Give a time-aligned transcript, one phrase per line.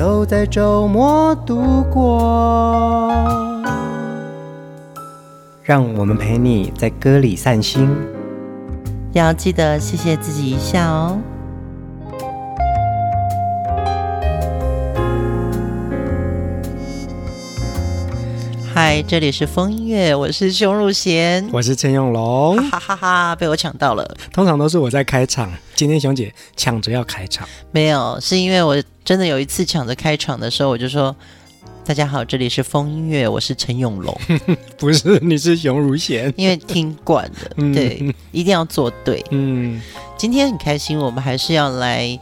[0.00, 3.12] 都在周末度过，
[5.62, 7.86] 让我们陪你在歌里散心，
[9.12, 11.18] 要记得谢谢自己一下哦。
[18.72, 24.16] 嗨，这里是风音乐，我是熊汝贤，我是陈永龙，哈哈哈哈，被我抢到了。
[24.32, 31.14] 通常都是我在开场，今天熊姐抢着要开场，没有，是因为我真的有一次抢着开场的时候，我就说
[31.84, 34.16] ：“大家好，这里是风音乐，我是陈永龙。
[34.78, 39.24] ”不是，你是熊如贤，因为听惯了，对，嗯、一定要做对。
[39.30, 39.80] 嗯，
[40.16, 42.18] 今天很开心，我们还是要来。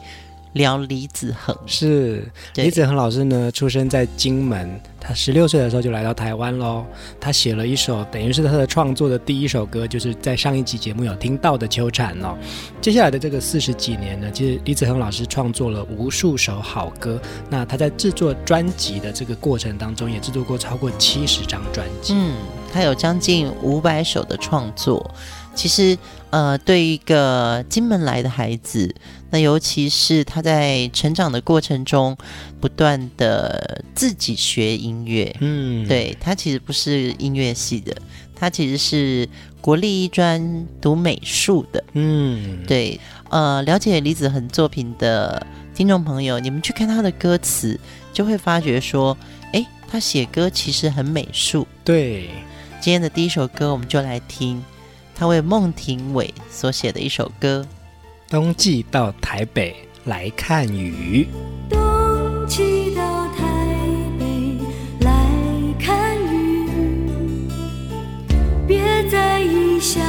[0.53, 6.83] 聊李子恒是李子恒老师呢，出生在金门，他十六岁的时候就来到台湾喽。
[7.19, 12.35] 他写了一首，等于是他的创作的第一首歌，就是在上一集节目有听到的《秋蝉》哦。
[12.81, 17.21] 接下来的这个四十几年呢，其实李子恒老师创作了无数首好歌。
[17.49, 22.13] 那他在制作专辑的这个过程当中，也制作过超过七十张专辑。
[22.15, 22.35] 嗯，
[22.73, 25.13] 他有将近五百首的创作。
[25.59, 25.97] 其实，
[26.29, 28.95] 呃，对于一个金门来的孩子，
[29.29, 32.17] 那尤其是他在成长的过程中，
[32.61, 37.93] 不断的自己学音乐，嗯，对，他其实不是音乐系的，
[38.33, 39.27] 他其实是
[39.59, 42.97] 国立艺专读美术的，嗯，对，
[43.29, 47.77] 呃，了解李子恒作品的听众朋友，你们去看他的歌词，
[48.13, 49.17] 就会发觉说，
[49.51, 51.67] 诶，他写歌其实很美术。
[51.83, 52.29] 对，
[52.79, 54.63] 今天的第一首歌，我们就来听。
[55.19, 57.67] 他为孟庭苇所写的一首歌，
[58.31, 59.75] 《冬季到台北
[60.05, 61.27] 来看雨》。
[61.69, 63.43] 冬季到台
[64.17, 64.25] 北
[65.01, 65.11] 来
[65.77, 66.69] 看雨，
[68.65, 70.01] 别在异乡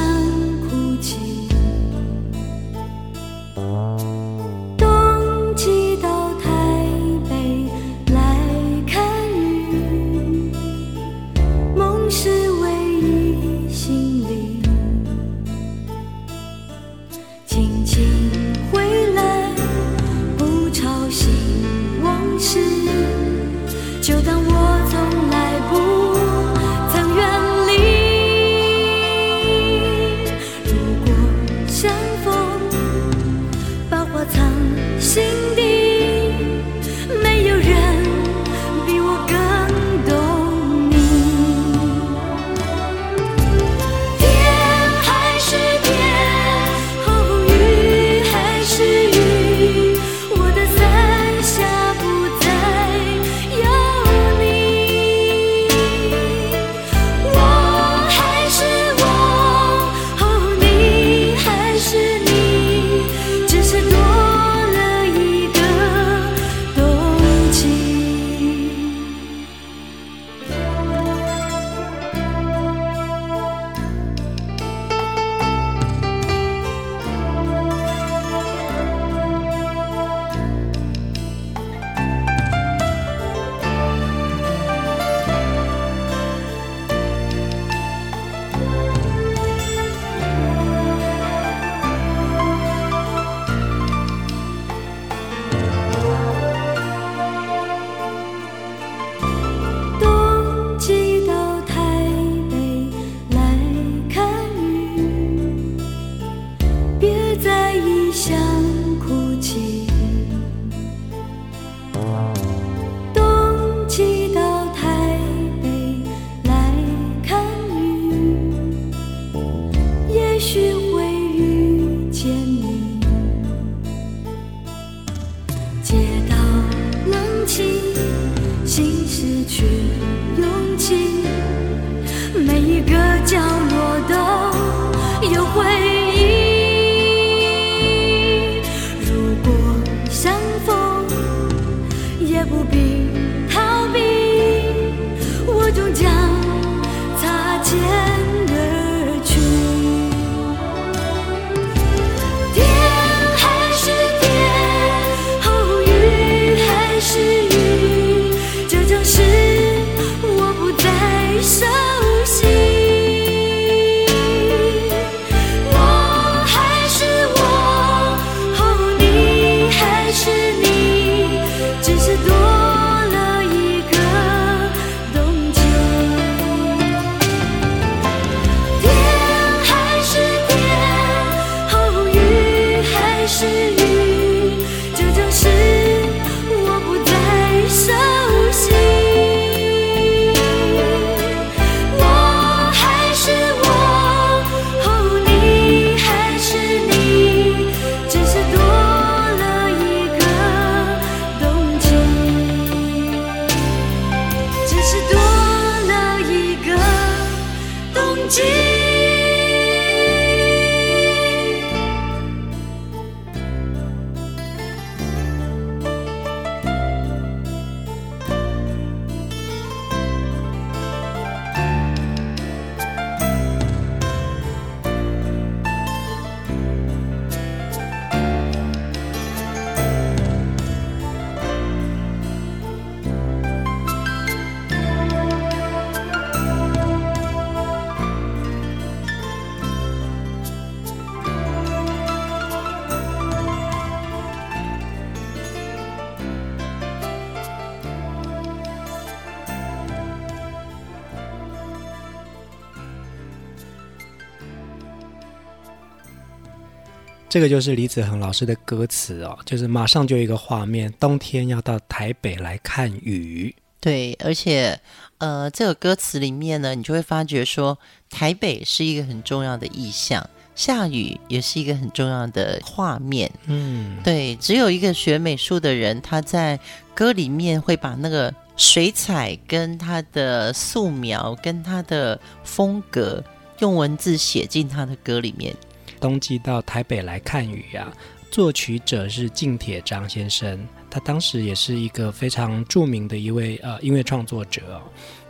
[257.31, 263.55] 这个就是李子恒老师的歌词哦，就是马上就有一个画面，冬天要到台北来看雨。
[263.79, 264.77] 对，而且
[265.17, 267.79] 呃，这个歌词里面呢，你就会发觉说，
[268.09, 273.31] 台北是一个很重要的意象，下雨也是一个很重要的画面。
[273.45, 276.59] 嗯，对，只有一个学美术的人，他在
[276.93, 283.23] 歌里面会把那个水彩跟他的素描跟他的风格
[283.59, 285.55] 用文字写进他的歌里面。
[286.01, 287.93] 冬季到台北来看雨啊，
[288.31, 290.59] 作曲者是靳铁章先生，
[290.89, 294.81] 他当时也是一个非常著名的一位呃音乐创作者。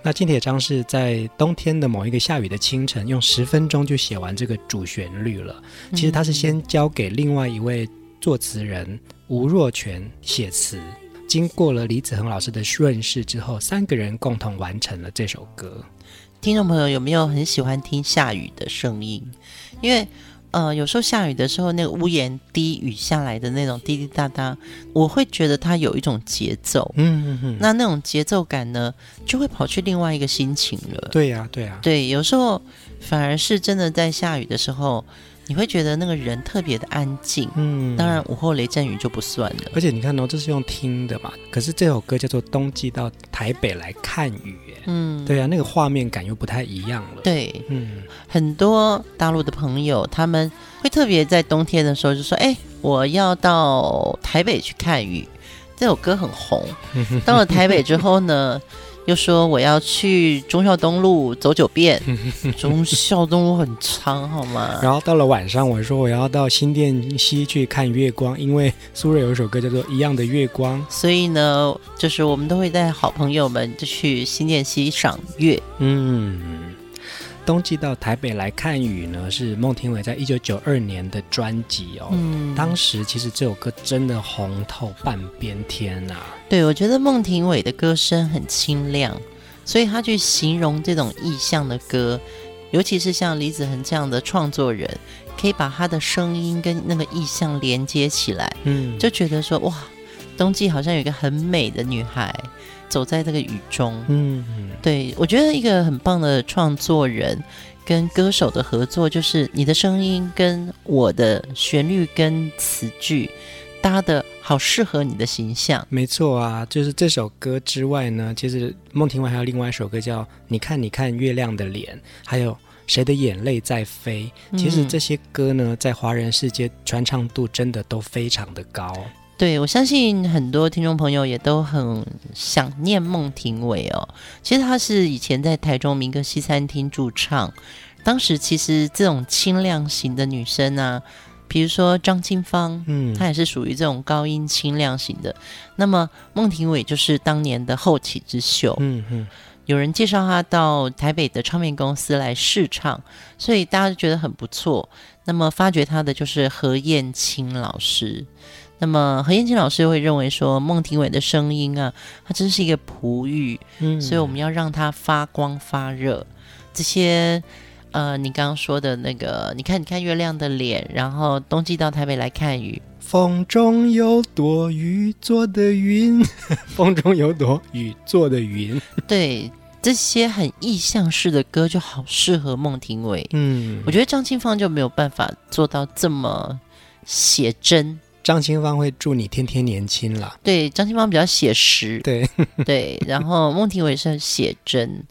[0.01, 5.61] 那靳铁章是在冬天的某一个下雨的清晨，用十分钟就写完这个主旋律了。
[5.91, 7.87] 其实他是先交给另外一位
[8.19, 10.81] 作词人吴若权写词，
[11.27, 15.83] 经过了李子恒老师的润饰之后，三个人共同完成了这首歌。
[16.39, 19.23] 听众朋友有没有很喜欢听下雨的声音？
[19.79, 20.07] 因为
[20.51, 24.57] 呃，有时候下雨的时候，那个屋檐滴雨下来的那种滴滴答答，
[24.93, 26.93] 我会觉得它有一种节奏。
[26.97, 27.57] 嗯嗯嗯。
[27.59, 28.93] 那那种节奏感呢，
[29.25, 31.09] 就会跑去另外一个心情了。
[31.11, 31.79] 对呀，对呀。
[31.81, 32.61] 对，有时候
[32.99, 35.03] 反而是真的在下雨的时候。
[35.47, 39.63] 你会觉得那个人特别的安静，嗯，当然午后雷阵雨就不算了。
[39.73, 47.21] 而且你看哦，这是用听的嘛，可是这首歌叫做《冬季到台北来看雨》，嗯，对啊，那个画面感又不太一样了。
[47.23, 50.51] 对，嗯，很多大陆的朋友他们
[50.81, 55.27] 会特别在冬天的时候就说：“哎，我要到台北去看雨。”
[55.75, 56.63] 这首歌很红。
[57.25, 58.61] 到了台北之后呢？
[59.05, 62.01] 又说我要去忠孝东路走九遍，
[62.57, 64.79] 忠孝东路很长，好吗？
[64.81, 75.61] 然后到了晚上，我说我要到新店西去看月光，因为苏芮有一首歌叫做《一样的月光》，所以呢，就是我们都会带好朋友们就去新店西赏月。
[75.79, 76.75] 嗯。
[77.45, 82.09] 冬季到台北来看雨呢，是孟庭苇在一九九二年的专辑哦。
[82.11, 86.35] 嗯，当时其实这首歌真的红透半边天呐、啊。
[86.49, 89.19] 对，我觉得孟庭苇的歌声很清亮，
[89.65, 92.19] 所以他去形容这种意象的歌，
[92.71, 94.89] 尤其是像李子恒这样的创作人，
[95.39, 99.75] 可以把他的声音跟那个意象连接起来，嗯，就觉得说哇，
[100.37, 102.33] 冬季好像有一个很美的女孩。
[102.91, 104.45] 走在这个雨中，嗯，
[104.81, 107.41] 对，我觉得一个很棒的创作人
[107.85, 113.31] 跟歌手的合作，就是你的声音跟我的旋律跟词句
[113.81, 115.87] 搭的好适合你的形象。
[115.89, 121.95] 没错啊，就是这首歌之外呢，其实孟庭苇还有另外一首歌叫《你看你看月亮的脸》，
[122.25, 122.51] 还有
[122.87, 124.29] 《谁的眼泪在飞》。
[124.57, 128.93] 其实这些歌呢，在华人世界传唱度真的都非常的高。
[129.41, 134.07] 对，我相信很多听众朋友也都很想念孟庭苇哦。
[134.43, 137.51] 其实她是以前在台中民歌西餐厅驻唱，
[138.03, 141.01] 当时其实这种清亮型的女生啊，
[141.47, 145.35] 比如说张清芳，嗯，她也是属于这种高音清亮型的。
[145.75, 149.27] 那么孟庭苇就是当年的后起之秀，嗯嗯。
[149.65, 153.01] 有人介绍她到台北的唱片公司来试唱，
[153.39, 154.87] 所以大家就觉得很不错。
[155.25, 158.23] 那么发掘她的就是何燕青老师。
[158.81, 161.93] 那么何燕青老师会认为说，孟庭苇的声音啊，
[162.25, 166.25] 它真是一个璞玉，嗯，所以我们要让它发光发热。
[166.73, 167.43] 这些
[167.91, 176.23] 呃，你刚刚说的那个，你看，你看月亮的脸，然后冬季到台北来看雨，风中有朵雨做的云，
[176.65, 183.23] 风中有朵雨做的云， 对，这些很意象式的歌就好适合孟庭苇。
[183.33, 186.59] 嗯，我觉得张清芳就没有办法做到这么
[187.05, 187.99] 写真。
[188.23, 190.35] 张清芳会祝你天天年轻了。
[190.43, 191.99] 对，张清芳比较写实。
[191.99, 192.29] 对
[192.65, 195.03] 对，然后孟庭苇是写真。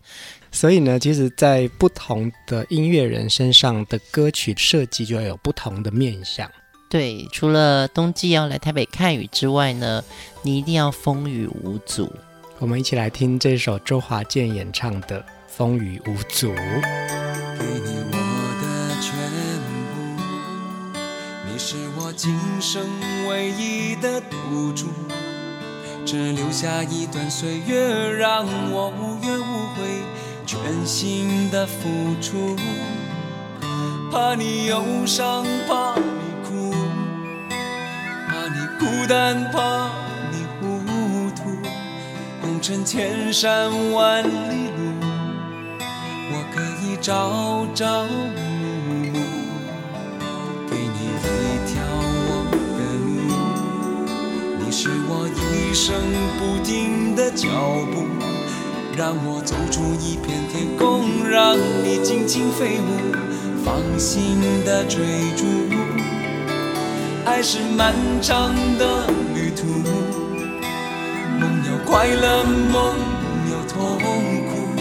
[0.52, 6.50] 所以呢，其实，在不同的音乐人身上的歌曲设计就要有不同的面向。
[6.88, 10.02] 对，除了冬季要来台北看雨之外呢，
[10.42, 12.12] 你一定要风雨无阻。
[12.58, 16.52] 我们一起来听这首周华健演唱的《风雨无阻》。
[22.22, 22.86] 今生
[23.30, 24.88] 唯一的赌注，
[26.04, 30.02] 只留下一段岁月，让我无怨无悔，
[30.44, 31.88] 全心的付
[32.20, 32.54] 出。
[34.12, 36.74] 怕你忧伤，怕你哭，
[38.28, 39.88] 怕你孤单，怕
[40.30, 41.44] 你糊涂。
[42.42, 44.92] 红尘千山万里路，
[46.32, 48.04] 我可以朝朝
[55.70, 55.94] 一生
[56.36, 57.46] 不停的脚
[57.94, 58.02] 步，
[58.96, 63.14] 让我走出一片天空，让你尽情飞舞，
[63.64, 64.98] 放心的追
[65.36, 65.44] 逐。
[67.24, 69.64] 爱是漫长的旅途，
[71.38, 72.96] 梦有快乐，梦
[73.52, 73.96] 有痛
[74.50, 74.74] 苦，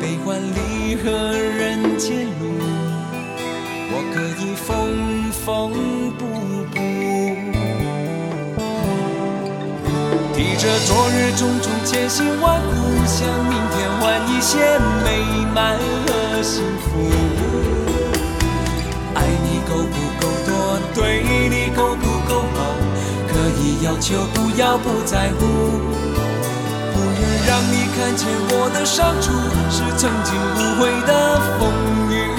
[0.00, 2.58] 悲欢离合人间路，
[3.92, 5.70] 我可以缝缝
[6.18, 6.37] 补补。
[10.58, 12.74] 着昨日种种千辛万苦，
[13.06, 14.58] 向明天换一些
[15.04, 15.22] 美
[15.54, 16.88] 满和幸福。
[19.14, 20.50] 爱你够不够多，
[20.96, 22.74] 对你够不够好，
[23.28, 25.46] 可以要求，不要不在乎。
[26.92, 29.30] 不愿让你看见我的伤处，
[29.70, 31.70] 是曾经无悔的风
[32.10, 32.37] 雨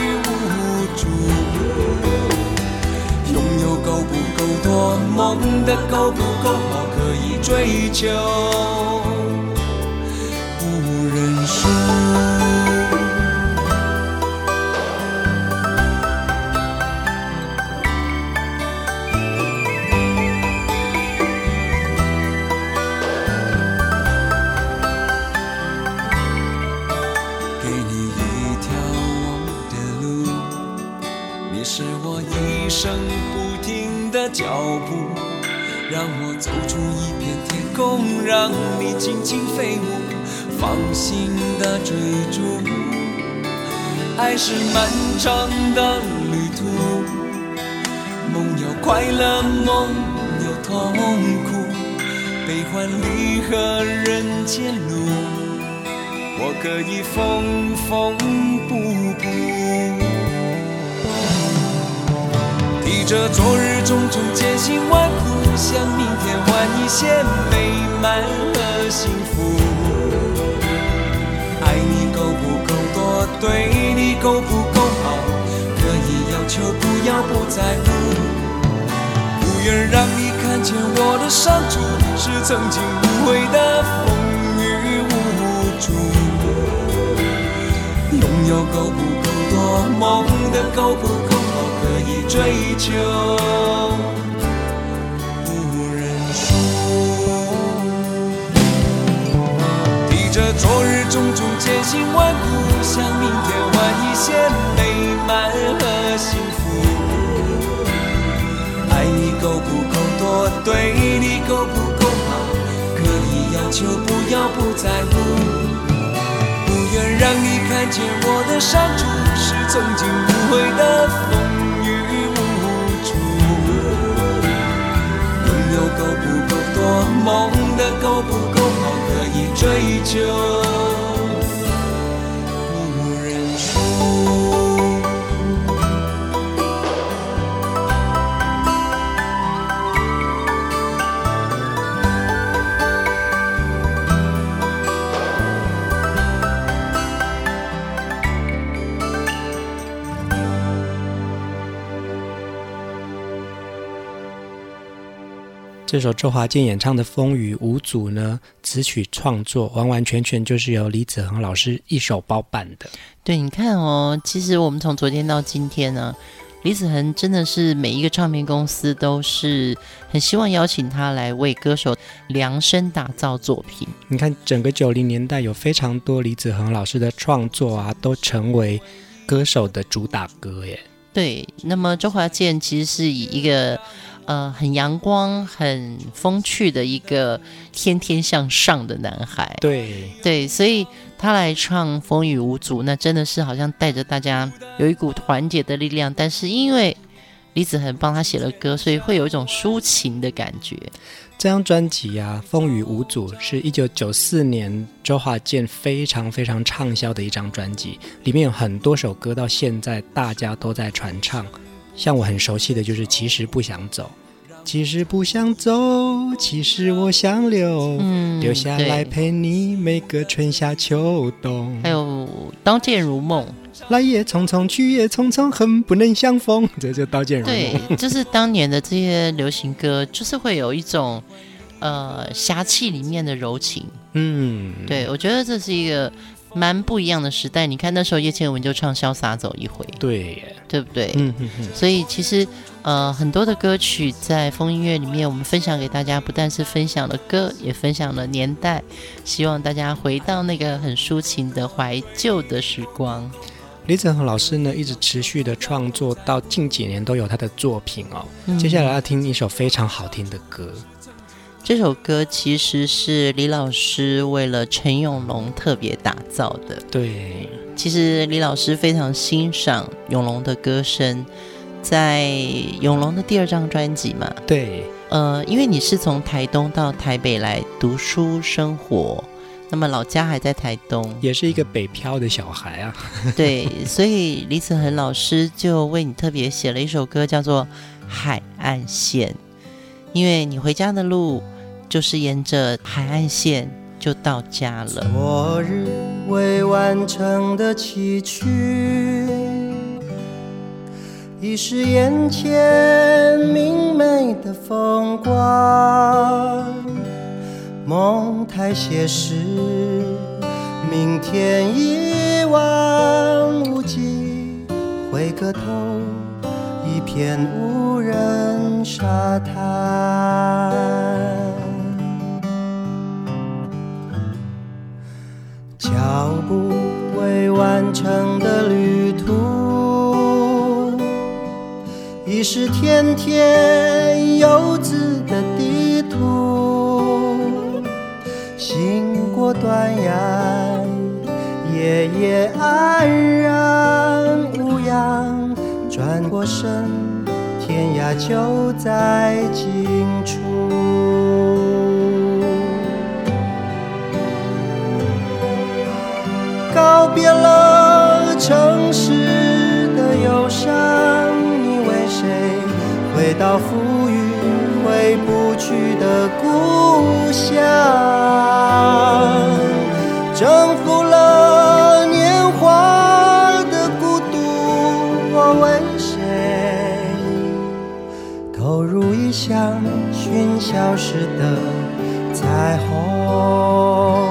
[3.90, 6.86] 够不够多，梦的够不够好。
[7.00, 8.08] 可以追求
[10.60, 10.64] 不
[11.16, 12.59] 认输。
[36.40, 39.84] 走出一片天空，让你尽情飞舞，
[40.58, 41.98] 放心的追
[42.32, 42.40] 逐。
[44.18, 46.00] 爱是漫长的
[46.32, 46.64] 旅途，
[48.34, 49.90] 梦有快乐，梦
[50.46, 50.94] 有痛
[51.44, 51.50] 苦，
[52.48, 54.96] 悲欢离合人间路，
[56.40, 58.18] 我可以缝缝
[58.70, 58.72] 补
[59.20, 59.89] 补。
[63.10, 65.26] 着昨日种种艰辛万苦。
[65.56, 66.48] 向明天换
[66.78, 67.08] 一些
[67.50, 68.22] 美满
[68.54, 69.58] 和幸福。
[71.66, 75.18] 爱你够不够多，对你够不够好，
[75.76, 77.90] 可以要求，不要不在乎。
[79.42, 81.82] 不愿让你看见我的伤处，
[82.16, 83.58] 是曾经无悔的
[84.06, 84.08] 风
[84.62, 85.12] 雨无
[85.80, 85.92] 阻。
[88.22, 89.58] 拥有够不够多，
[90.00, 90.24] 梦
[90.54, 91.29] 的够不够，
[92.00, 92.88] 以追求。
[95.46, 95.48] 不
[95.96, 96.00] 认
[96.34, 96.38] 输。
[100.10, 102.46] 提着昨日种种千辛万苦，
[102.82, 104.34] 向明天换一些
[104.78, 104.80] 美
[105.28, 106.60] 满和幸福。
[108.92, 110.24] 爱你够不够多，
[110.64, 112.30] 对你够不够好，
[112.96, 115.12] 可以要求，不要不在乎。
[116.66, 119.02] 不愿让你看见我的伤处，
[119.36, 121.18] 是曾经无悔的风
[127.20, 131.09] 梦的够不够好，可以追求。
[155.92, 162.88] 这首周华健演唱的《风雨无阻》呢，词曲创作完完全全就是由李子恒老师一手包办的。
[163.24, 166.16] 对，你看哦，其实我们从昨天到今天呢，
[166.62, 169.76] 李子恒真的是每一个唱片公司都是
[170.12, 171.96] 很希望邀请他来为歌手
[172.28, 173.88] 量身打造作品。
[174.10, 178.80] 你看，整个九零年代有非常多李子恒老师的创作啊，都成为
[179.26, 180.80] 歌手的主打歌耶。
[181.12, 183.80] 对，那么周华健其实是以一个。
[184.30, 189.58] 呃，很阳光、很风趣的一个天天向上的男孩。
[189.60, 190.86] 对对，所以
[191.18, 196.14] 他来唱《风雨无阻》，那真的是好像带着大家有一股团结的力量。
[196.14, 196.96] 但是因为
[197.54, 200.78] 李子恒帮他写了歌，所以会有一种抒情的感觉。
[201.40, 211.44] 这张专辑啊，《风雨无阻》是一九九四年周华健非常非常畅销的一张专辑，里面有很多首歌到现在大家都在传唱。
[211.96, 214.10] 像我很熟悉的就是，其实不想走，
[214.64, 215.72] 其实不想走，
[216.38, 221.78] 其实我想留，嗯，留下来陪你每个春夏秋冬。
[221.84, 222.28] 还有
[222.64, 223.46] 刀剑如梦，
[223.90, 226.68] 来也匆匆，去也匆匆，恨不能相逢。
[226.80, 227.56] 这就刀剑如梦。
[227.56, 231.22] 对，就是当年的这些流行歌，就是会有一种
[231.80, 233.86] 呃侠气里面的柔情。
[234.14, 236.12] 嗯，对，我觉得这是一个。
[236.54, 241.12] 蛮不一样的时代，你看那时候叶倩文就唱《潇洒走一回》，对，对不对？
[241.16, 241.70] 嗯嗯嗯。
[241.74, 242.48] 所以其实
[242.82, 248.82] 呃很多的歌曲在风音乐里面，我们分享给大家，不但是分享了歌，也分享了年代，
[249.24, 253.30] 希望大家回到那个很抒情的怀旧的时光。
[253.86, 258.24] 李子恒老师呢，一直持续的创作，到近几年都有他的作品哦。
[258.46, 260.72] 嗯、接下来要听一首非常好听的歌，
[261.64, 266.82] 这首歌其实是李老师为了陈永龙特别打造的。
[266.90, 271.26] 对，其实李老师非常欣赏永龙的歌声，
[271.82, 272.28] 在
[272.82, 274.34] 永龙的第二张专辑嘛。
[274.48, 279.24] 对，呃，因为你是从台东到台北来读书生活。
[279.72, 282.92] 那么老家还在台东，也是一个北漂的小孩啊。
[283.38, 287.62] 对，所以李子恒老师就为你特别写了一首歌，叫做
[288.08, 289.30] 《海岸线》，
[290.14, 291.44] 因为你回家的路
[291.88, 293.70] 就是沿着海岸线
[294.00, 295.06] 就到家了。
[295.14, 295.88] 昨日
[296.28, 298.46] 未完成的崎岖，
[301.40, 306.66] 已是眼前明媚的风光。
[307.86, 309.36] 梦太写实，
[310.92, 314.66] 明天一望无际，
[315.12, 315.62] 回个头，
[317.00, 319.56] 一片无人沙滩。
[325.78, 325.90] 脚
[326.46, 326.74] 步
[327.18, 331.00] 未完成的旅途，
[332.28, 337.38] 已是天天游子的地图。
[338.58, 340.84] 行过断崖，
[341.74, 344.09] 夜夜安然。
[346.30, 346.86] 转过身，
[347.60, 349.66] 天涯就在近
[350.24, 350.38] 处。
[356.76, 360.70] 告别了城市的忧伤，
[361.64, 362.30] 你为谁
[363.16, 364.14] 回到富裕
[364.86, 367.58] 回不去的故乡？
[370.36, 370.99] 征服
[380.12, 381.58] 寻消失的
[382.34, 384.29] 彩虹？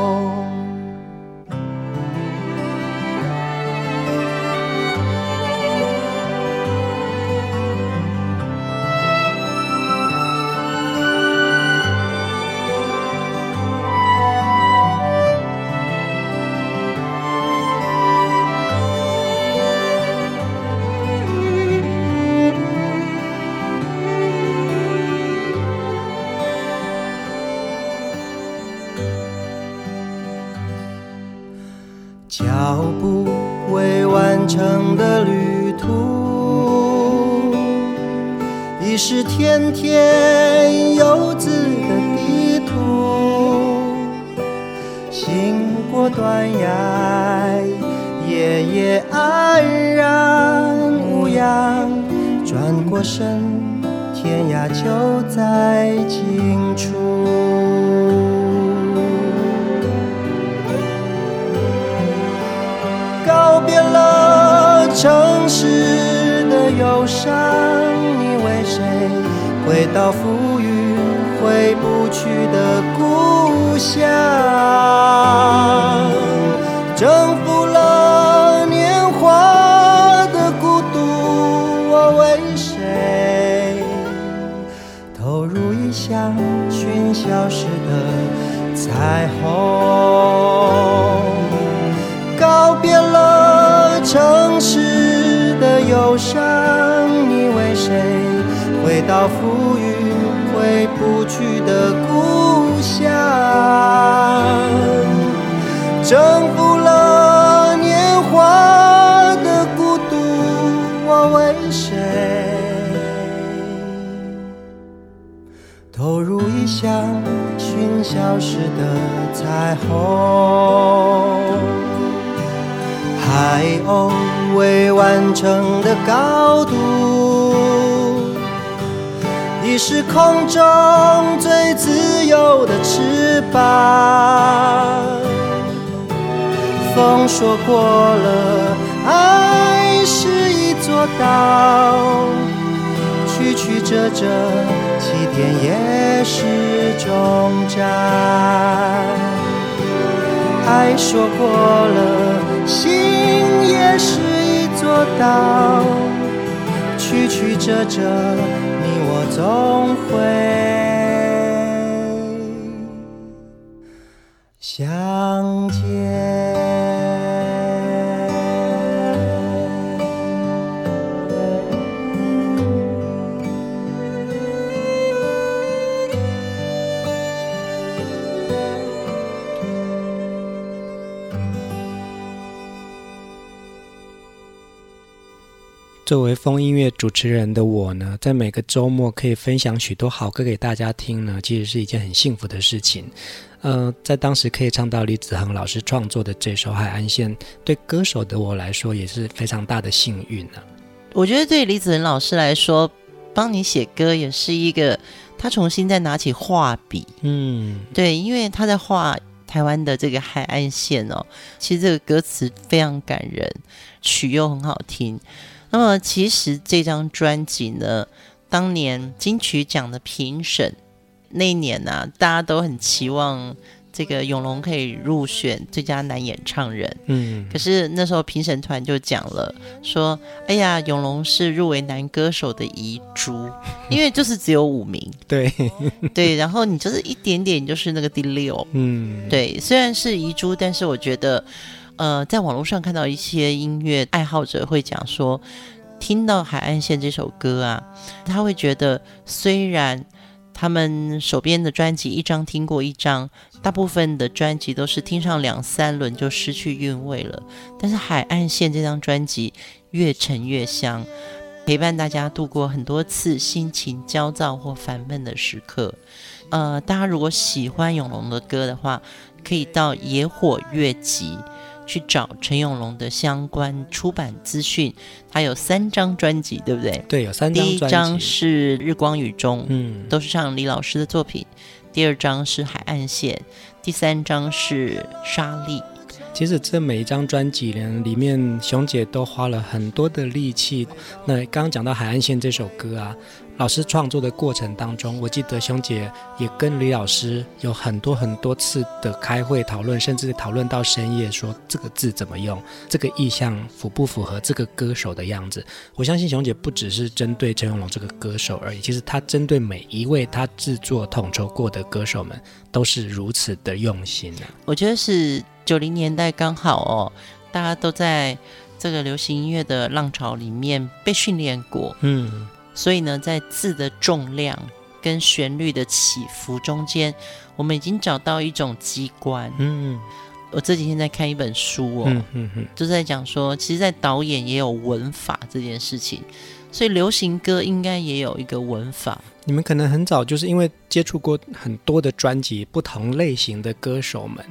[96.09, 96.40] 忧伤，
[97.29, 97.92] 你为谁？
[98.83, 99.92] 回到富裕
[100.55, 103.12] 回不去的故乡，
[106.03, 110.16] 征服了年华的孤独，
[111.07, 111.94] 我为谁
[115.92, 116.90] 投入异乡
[117.59, 118.97] 寻消失的
[119.35, 119.88] 彩虹？
[123.29, 124.11] 海鸥
[124.57, 126.73] 未完成的高度。
[129.62, 130.59] 你是空中
[131.38, 133.61] 最自由的翅膀。
[136.97, 141.99] 风说过了，爱是一座岛，
[143.27, 144.25] 曲曲折折，
[144.99, 147.77] 起点也是终站。
[150.67, 151.99] 爱说过了，
[152.67, 152.98] 心
[153.99, 155.83] 是一座岛，
[156.97, 158.01] 曲曲折折。
[158.81, 160.09] 你我总会
[164.61, 165.88] 相见。
[186.09, 193.05] 作为风音乐主持人的我呢，在每个周末可以分享许多好歌给大家听呢，其实是一件很幸福的事情。
[193.61, 200.64] 呃，在当时可以唱到李子恒老师创作的这首《海岸线》，对歌手的我来说也是非常大的幸运呢、啊。
[201.12, 202.90] 我觉得对李子恒老师来说，
[203.35, 204.99] 帮你写歌也是一个
[205.37, 207.07] 他重新再拿起画笔。
[207.21, 209.14] 嗯，对，因为他在画
[209.47, 211.27] 台湾的这个海岸线哦，
[211.59, 213.55] 其实这个歌词非常感人，
[214.01, 215.21] 曲又很好听。
[215.70, 218.07] 那么，其实这张专辑呢，
[218.48, 220.74] 当年金曲奖的评审
[221.31, 223.54] 那一年呢、啊，大家都很期望
[223.92, 226.96] 这个永龙可以入选最佳男演唱人。
[227.07, 233.50] 嗯，可是那时候评审团就讲了，说：“哎呀，永龙是入围男歌手的遗珠，
[233.90, 235.12] 因为就是只有五名。
[235.26, 235.52] 对
[236.14, 238.66] 对，然后你就是一点点，就是那个第六。
[238.72, 241.44] 嗯，对，虽然是遗珠，但是我觉得。”
[241.99, 245.41] 呃，在网络上看到一些音乐爱好者会讲说，
[245.99, 247.85] 听到《海岸线》这首歌啊，
[248.25, 250.07] 他会觉得虽然
[250.55, 253.29] 他们手边的专辑一张听过一张，
[253.63, 257.43] 大部分的专辑都是听上两三轮就失去韵味了，
[257.81, 259.53] 但是《海岸线》这张专辑
[259.91, 261.05] 越沉越香，
[261.67, 265.93] 陪伴大家度过很多次心情焦躁或烦闷的时刻。
[266.51, 269.03] 呃，大家如果喜欢永龙的歌的话，
[269.45, 271.37] 可以到野火乐集。
[271.88, 274.94] 去找陈永龙的相关出版资讯，
[275.31, 277.03] 他有三张专辑，对不对？
[277.09, 277.64] 对，有三张。
[277.64, 281.44] 第一张是《日光雨中》，嗯，都是唱李老师的作品。
[281.90, 283.35] 第二张是《海岸线》，
[283.83, 285.81] 第三张是《沙礫》。
[286.38, 290.87] 其实这每一张专辑呢，里面熊姐都花了很多的力气。
[291.24, 293.16] 那刚刚讲到《海岸线》这首歌啊。
[293.57, 305.66] 老师创作的过程当中，我记得熊姐也跟李老师有很多很多次的开会讨论，甚至讨论到深夜，说这个字怎么用，这个意象符不符合这个歌手的样子。
[305.96, 314.46] 我相信熊姐不只是针对陈永龙这个歌手而已，其实她针对每一位她制作统筹过的歌手们，都是如此的用心啊。
[314.66, 317.12] 我觉得是九零年代刚好哦，
[317.52, 318.38] 大家都在
[318.78, 322.48] 这个流行音乐的浪潮里面被训练过，嗯。
[322.74, 324.59] 所以呢，在字的重量
[325.02, 327.14] 跟旋律的起伏中间，
[327.54, 329.52] 我们已经找到一种机关。
[329.59, 330.00] 嗯，
[330.52, 336.22] 我这几天在看一本书哦，嗯嗯嗯，就在讲说，其实，在导演也有文法这件事情，
[336.70, 339.20] 所以流行歌应该也有一个文法。
[339.44, 344.44] 你们可能很早就是因为接触过很多的专辑，不同类型的歌手们。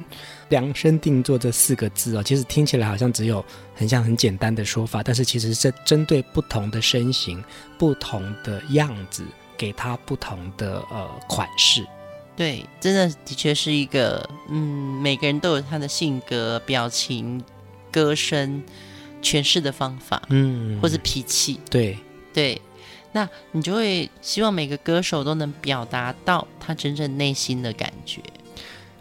[0.48, 7.44] 量身定做这四个字哦，其实听起来好像只有很像很简单的说法，但是其实是针对不同的身形、
[7.78, 9.22] 不同的样子，
[9.56, 11.86] 给他不同的呃款式。
[12.34, 17.42] 对，真的的确是一个，嗯，每个人都有他的性格、表情、
[17.92, 18.62] 歌声
[19.22, 21.60] 诠释的方法，嗯，或是脾气。
[21.68, 21.98] 对
[22.32, 22.60] 对，
[23.12, 28.20] 那你就会希望每个歌手都能表达到他真正内心的感觉。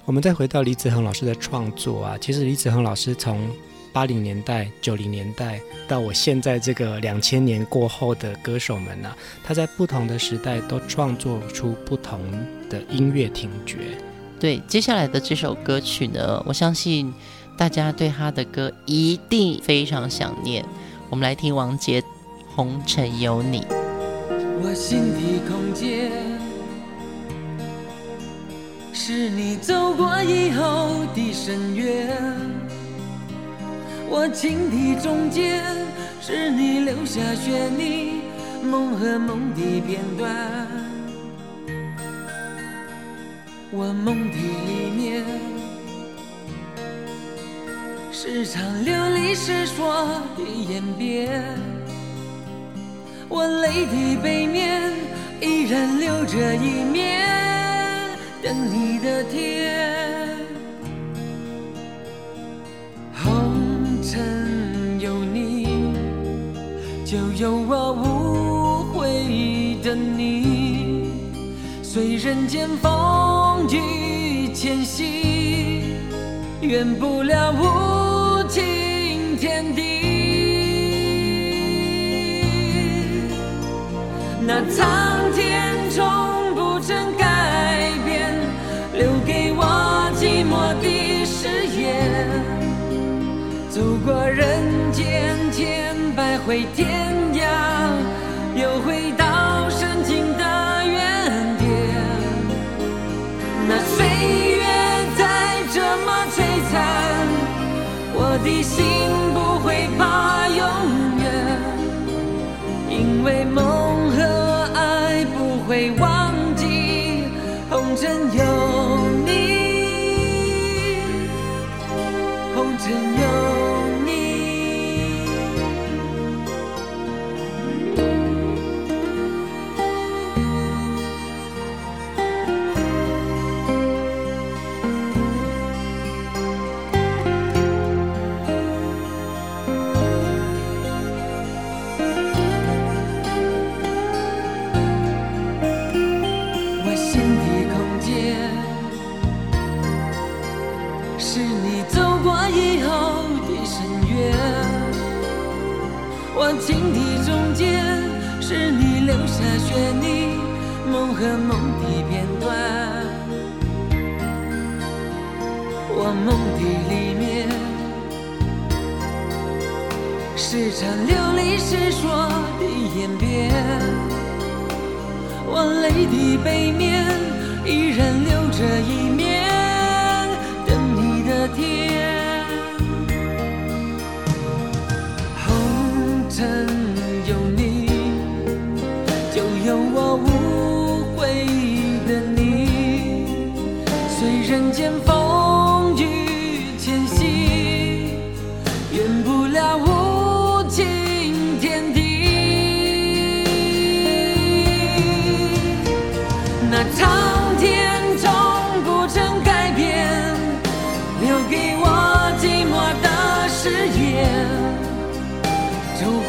[0.06, 3.50] 我们再回到李子恒老师的创作啊，其实李子恒老师从
[3.92, 12.22] 八零年代、九零年代到我现在这个两千年过后的歌手们呢、啊，他在不同的时代都创作出不同
[12.70, 13.78] 的音乐听觉。
[14.40, 17.12] 对，接下来的这首歌曲呢，我相信
[17.58, 20.64] 大家对他的歌一定非常想念。
[21.10, 22.00] 我们来听王杰
[22.58, 23.62] 《红尘有你》。
[24.64, 26.12] 我心的空间。
[28.92, 32.10] 是你走过以后的深渊，
[34.10, 35.64] 我情的中间，
[36.20, 38.22] 是你留下旋律，
[38.64, 40.68] 梦和梦的片段。
[43.70, 45.24] 我梦的里面，
[48.12, 51.44] 是场流离失所的演变，
[53.30, 54.92] 我泪滴背面，
[55.42, 57.28] 依然留着一面。
[58.42, 60.38] 等你的天，
[63.14, 65.94] 红尘有你，
[67.04, 71.12] 就有我无悔的你。
[71.84, 75.98] 随人间风雨迁徙，
[76.62, 79.97] 远不了无情天地。
[84.50, 88.34] 那苍天从不曾改变
[88.94, 92.32] 留给我寂寞的誓言
[93.70, 96.97] 走过人间千百回天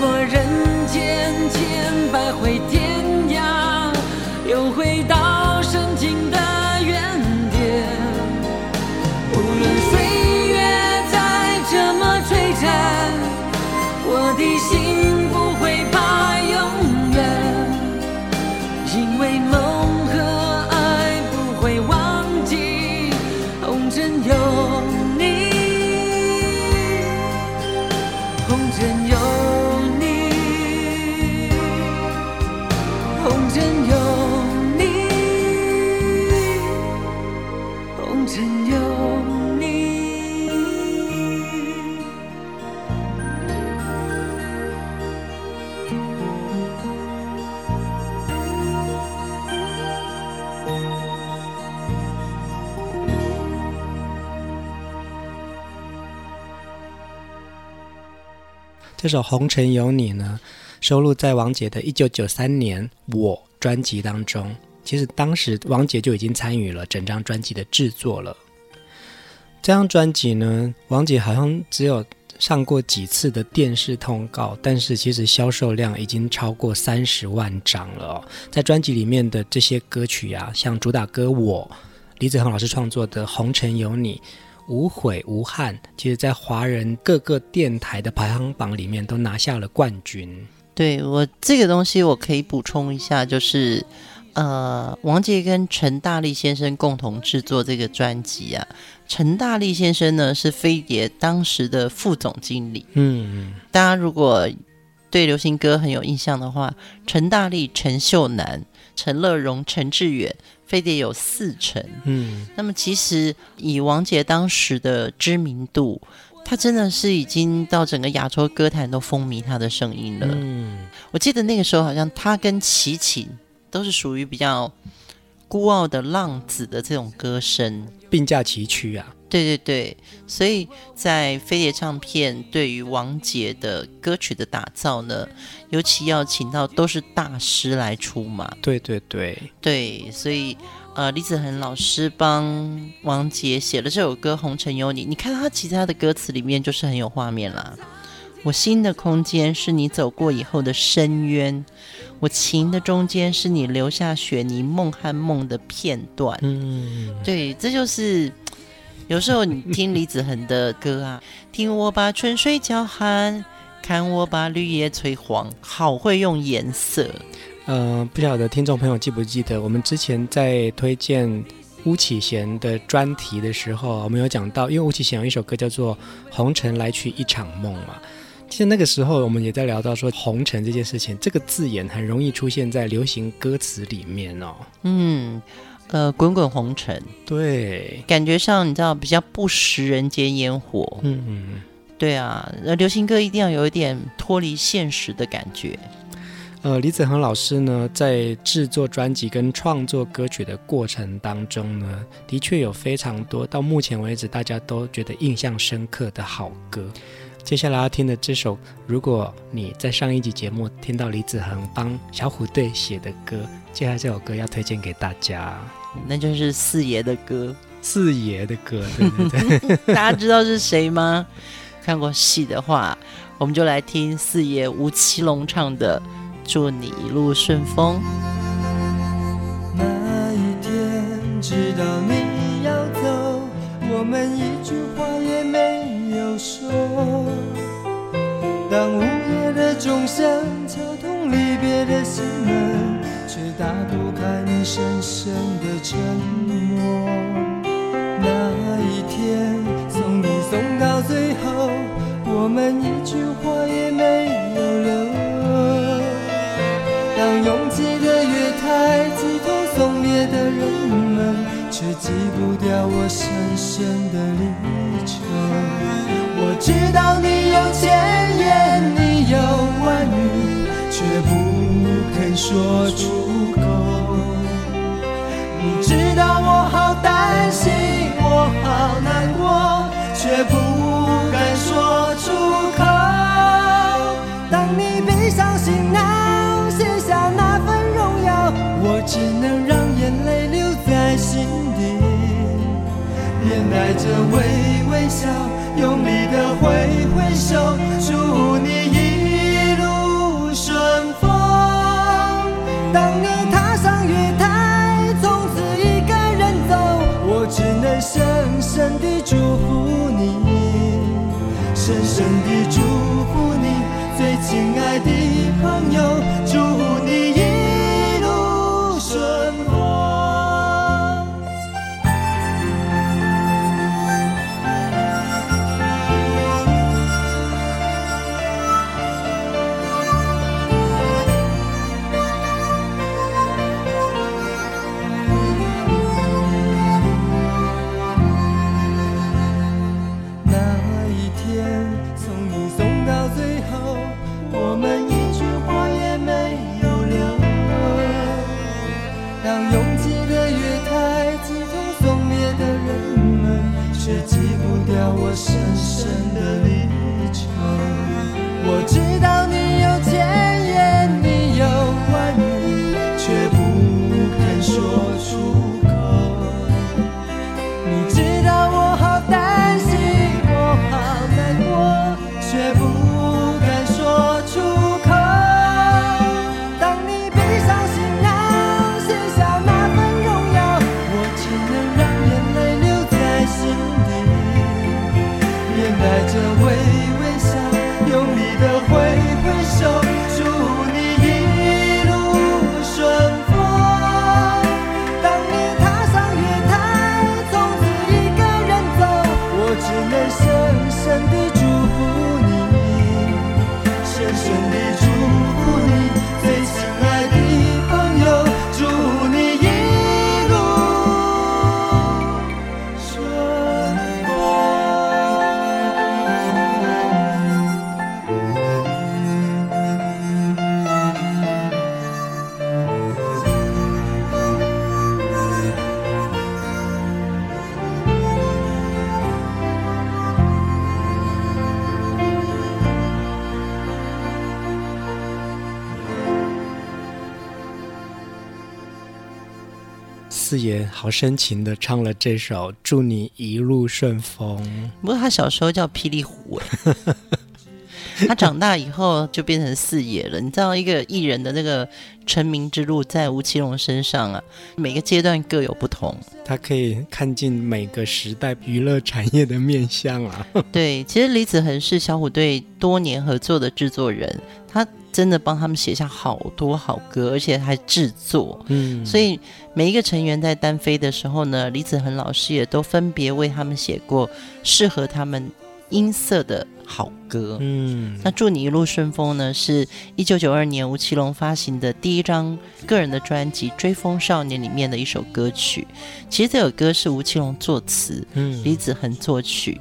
[0.00, 0.46] 过人
[0.86, 3.92] 间千百回天涯，
[4.48, 5.02] 又回
[59.00, 60.40] 这首《红尘有你》呢，
[60.80, 62.84] 收录在王杰的一九九三年
[63.16, 64.52] 《我》专辑当中。
[64.84, 68.36] 其实当时王杰就已经参与了整张专辑的制作了。
[69.62, 72.04] 这张专辑呢，王杰好像只有
[72.40, 78.24] 上过几次的电视通告，但是其实销售量已经超过三十万张了哦。
[78.50, 81.70] 在专辑里面的这些歌曲啊，像主打歌《我》，
[82.18, 84.16] 李子恒老师创作的《红尘有你》。
[84.68, 90.46] 无悔无憾，其实，在华人各个电台的排行榜里面都拿下了冠军。
[90.74, 93.84] 对，我这个东西，我可以补充一下，就是，
[94.34, 98.64] 呃，王杰跟陈大力先生共同制作这个专辑啊。
[99.08, 102.86] 陈大力先生呢，是飞碟当时的副总经理。
[102.92, 104.48] 嗯，大家如果
[105.10, 106.74] 对流行歌很有印象的话，
[107.06, 108.62] 陈大力、陈秀男、
[108.94, 110.36] 陈乐融、陈志远。
[110.68, 116.00] 飞碟有四成，嗯，那么其实以王杰当时的知名度，
[116.44, 120.28] 他真的是已经到整个亚洲歌坛都风靡他的声音了。
[120.30, 123.26] 嗯，我记得那个时候好像他跟齐秦
[123.70, 124.70] 都是属于比较
[125.48, 129.14] 孤傲的浪子的这种歌声，并驾齐驱啊。
[129.30, 135.28] 对对对，所以在飞碟唱片对于王杰的歌曲的打造呢，
[135.68, 138.50] 尤其要请到都是大师来出马。
[138.62, 140.56] 对对对对，所以
[140.94, 147.76] 呃，李子恒老师帮王杰写了这首歌《红尘有你》，你看他其他的歌词里面就是很有画面啦。
[148.44, 151.64] 我心的空间是你走过以后的深渊，
[152.20, 156.38] 我情的中间是你留下雪泥梦和梦的片段。
[156.42, 158.32] 嗯，对，这就是。
[159.06, 163.42] 有时候你听李子恒的歌啊， 听我把春水叫寒，
[163.80, 167.08] 看我把绿叶催黄，好会用颜色。
[167.64, 171.42] 呃，不晓得听众朋友记不记得，我们之前在推荐
[171.84, 175.96] 巫启贤的专题的时候，我们有讲到，因为巫启贤有一首歌叫做
[176.30, 177.96] 《红尘来去一场梦》嘛。
[178.48, 184.54] 其实那个时候我们也在聊到说，红尘这件事情，这个字眼很容易出现在流行歌词里面哦。
[184.82, 185.40] 嗯。
[185.90, 191.62] 呃，滚滚红尘，对，感觉上你知道比较不食人间烟火，嗯嗯，
[191.96, 195.78] 对啊，那流行歌一定要有一点脱离现实的感觉。
[196.60, 206.86] 呃，李子恒老师呢，在制作专辑跟创作歌曲的过程当中呢，的确有非常多到目前为止大家都觉得印象深刻的好歌。
[207.48, 213.38] 接下来要听的这首，如果你在上一集节目听到李子恒帮小虎队写的歌，
[213.72, 215.58] 接下来这首歌要推荐给大家。
[216.06, 221.26] 那就是四爷的歌，四爷的歌，对对对， 大家知道是谁吗？
[221.82, 222.98] 看过戏的话，
[223.38, 225.98] 我们就来听四爷吴奇隆唱的
[226.46, 227.96] 《祝你一路顺风》。
[229.74, 233.40] 那一天知道你要走，
[233.88, 235.06] 我们一句话
[236.38, 236.70] 说。
[238.70, 240.24] 当午夜的钟声
[240.68, 245.98] 敲痛离别的心门，却打不开你深深的沉
[246.46, 246.48] 默。
[248.20, 248.28] 那
[248.78, 249.56] 一天
[249.88, 251.70] 送你送到最后，
[252.24, 254.88] 我们一句话也没有留。
[257.16, 259.46] 当拥挤的月台挤痛
[259.76, 261.18] 送别的人们，
[261.70, 264.77] 却挤不掉我深深的离。
[266.60, 267.88] 知道你有千
[268.36, 269.38] 言，你有
[269.84, 271.28] 万语，却不
[272.14, 273.62] 肯说出口。
[275.60, 277.72] 你知道我好担心，
[278.20, 280.54] 我好难过，却不
[281.30, 282.26] 敢说出
[282.76, 282.82] 口。
[284.50, 291.80] 当你背上行囊，卸下那份荣耀，我只能让眼泪留在心底，
[293.44, 294.36] 面带着微
[294.90, 295.28] 微笑，
[295.80, 298.77] 用力的挥挥手，祝你
[441.00, 444.58] 好深情的唱了这首《祝你一路顺风》。
[445.00, 446.96] 不过他小时候叫霹雳虎哎，
[448.26, 450.40] 他长大以后就变成四爷了。
[450.40, 451.88] 你知道一个艺人的那个
[452.26, 454.42] 成名之路，在吴奇隆身上啊，
[454.74, 456.12] 每个阶段各有不同。
[456.44, 460.44] 他可以看尽每个时代娱乐产业的面相啊。
[460.72, 468.60] 对，其实李子恒是小虎队多年合作的制作人，他真的帮他们写下好多好歌，而且还制作。
[468.68, 469.38] 嗯，所以
[469.74, 474.28] 每一个成员在单飞的时候呢，李子恒老师也都分别为他们写过
[474.62, 475.50] 适合他们
[475.90, 477.58] 音色的好歌。
[477.60, 479.86] 嗯，那祝你一路顺风呢，是
[480.16, 485.86] 一九九二年吴奇隆发行的第一张个人的专辑《追风少年》里面的一首歌曲。
[486.28, 489.80] 其实这首歌是吴奇隆作词，嗯，李子恒作曲。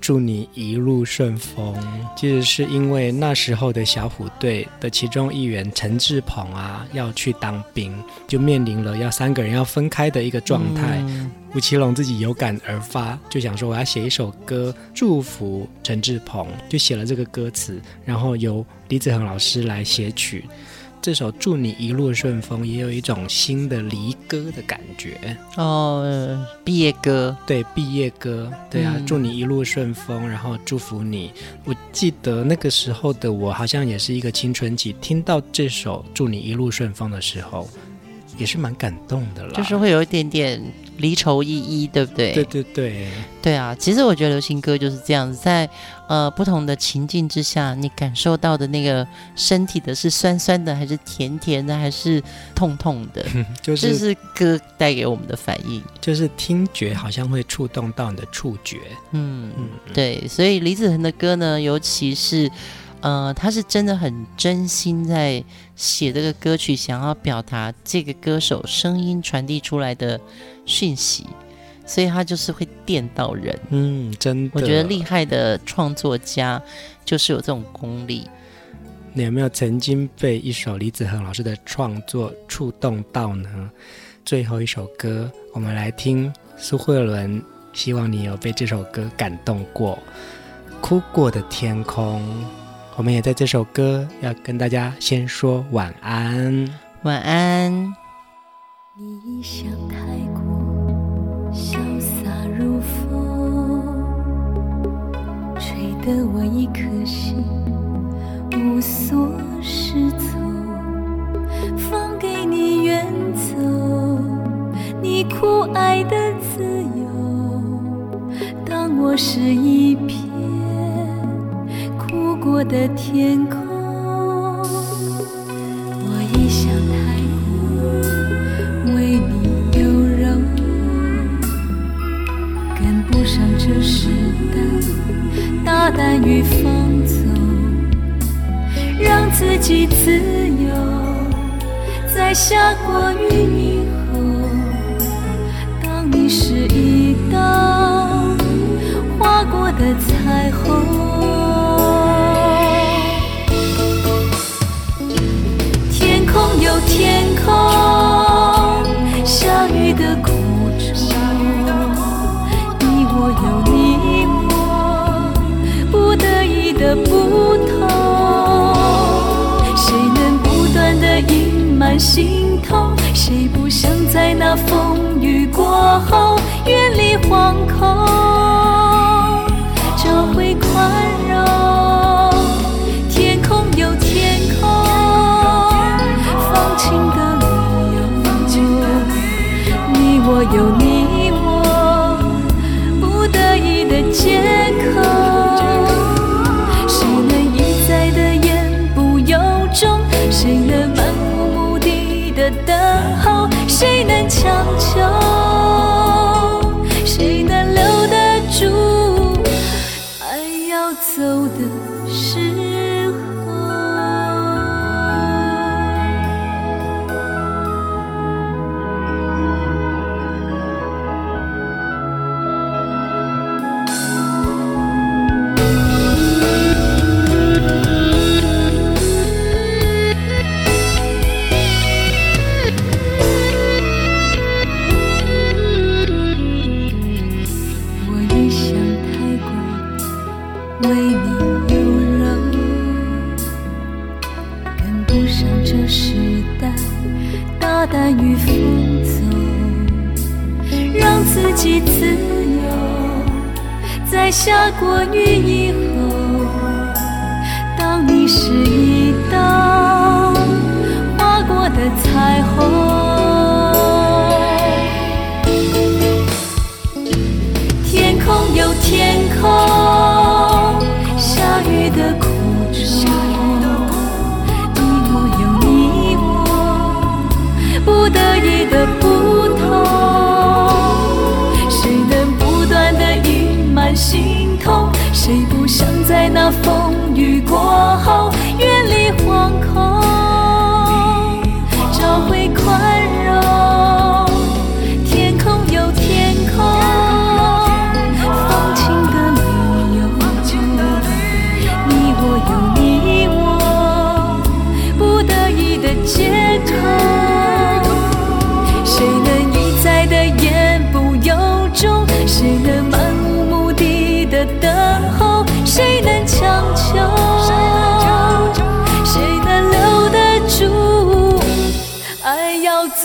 [0.00, 1.76] 祝你一路顺风，
[2.16, 7.96] 其实是因为那时候的小虎队的其中一员陈志鹏啊要去当兵，
[8.26, 10.98] 就面临了要三个人要分开的一个状态。
[11.06, 20.44] 嗯吴奇隆自己有感而发，就想说我要写一首歌祝福陈志鹏，就写了这个歌词，然后由李子恒老师来写曲。
[21.02, 25.34] 这首《祝你一路顺风》也有一种新的离歌的感觉。
[25.56, 31.32] 哦，毕业歌，对，毕业歌，对啊，嗯、祝你一路顺风，然后祝福你。
[31.64, 37.66] 我记得那个时候的我，好像也是一个青春期，听到这首《祝你一路顺风》的时候，
[38.36, 40.62] 也是蛮感动的啦，就是会有一点点
[41.00, 42.32] 离愁依依，对不对？
[42.32, 43.08] 对对对，
[43.42, 43.74] 对啊。
[43.78, 45.68] 其实我觉得流行歌就是这样子，在
[46.08, 52.22] 呃不同的情境之下，你感受到的那个身体的是酸酸的，还是甜甜的，还是
[52.54, 53.24] 痛痛的？
[53.60, 58.78] 就是、就是歌带给我们的反应，就是听觉好像会触动到你的触觉。
[59.12, 60.26] 嗯嗯，对。
[60.28, 62.50] 所以李子恒的歌呢，尤其是。
[63.02, 65.42] 呃，他是真的很真心在
[65.80, 70.20] 写这个歌曲，想要表达这个歌手声音传递出来的
[70.66, 71.26] 讯息，
[71.86, 73.58] 所以他就是会电到人。
[73.70, 76.62] 嗯，真的，我觉得厉害的创作家
[77.02, 78.28] 就是有这种功力。
[79.14, 83.70] 你有没有曾经被一首李子恒老师的创作触动到呢？
[84.22, 89.98] 最后一首歌，我们来听苏慧伦，希望你有被这首歌感动过，
[90.82, 92.20] 《哭过的天空》。
[92.96, 96.68] 我们也在这首歌要跟大家先说晚安，
[97.02, 97.72] 晚安。
[98.94, 99.96] 你一向太
[100.34, 100.42] 过
[101.50, 103.94] 潇洒如风，
[105.58, 107.42] 吹得我一颗心
[108.54, 109.32] 无所
[109.62, 110.38] 适从，
[111.78, 113.56] 放给你远走，
[115.00, 117.06] 你酷爱的自由，
[118.66, 119.94] 当我是一
[122.10, 122.40] 片。
[122.40, 123.58] 过的天空，
[126.02, 126.96] 我一想太
[127.46, 129.30] 过为你
[129.78, 129.84] 优
[130.18, 130.24] 柔，
[132.74, 134.08] 跟不上这时
[134.52, 134.56] 代，
[135.64, 136.60] 大胆与放
[137.06, 137.18] 纵，
[138.98, 140.74] 让自己自由，
[142.14, 143.80] 在下过雨以
[144.10, 144.18] 后，
[145.82, 147.38] 当你是一道
[149.18, 149.94] 划过的
[156.86, 157.46] 天空
[159.24, 160.30] 下雨的苦
[160.78, 160.88] 衷，
[162.80, 163.74] 你我有你
[164.48, 164.50] 我
[165.90, 167.08] 不得已的不
[167.66, 167.88] 同，
[169.76, 172.94] 谁能不断的隐瞒心痛？
[173.14, 177.86] 谁不想在那风雨过后远离惶恐，
[179.96, 180.70] 找回宽
[181.28, 181.69] 容。
[190.42, 192.18] 有你我
[193.00, 194.40] 不得已的借
[194.80, 195.02] 口，
[196.88, 199.38] 谁能一再的言不由
[199.72, 200.00] 衷？
[200.30, 202.74] 谁能漫无目的的等
[203.22, 203.48] 候？
[203.68, 205.69] 谁能强求？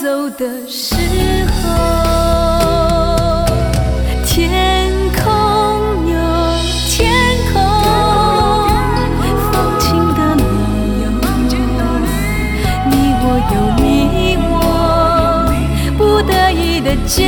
[0.06, 0.94] 走的时
[1.50, 1.66] 候？
[4.24, 5.26] 天空
[6.06, 6.14] 有
[6.88, 6.94] 天
[7.52, 7.54] 空
[9.50, 9.84] 放晴
[10.14, 10.42] 的理
[11.02, 11.04] 由，
[12.88, 13.84] 你我有你
[14.48, 14.54] 我
[15.98, 17.18] 不得已的结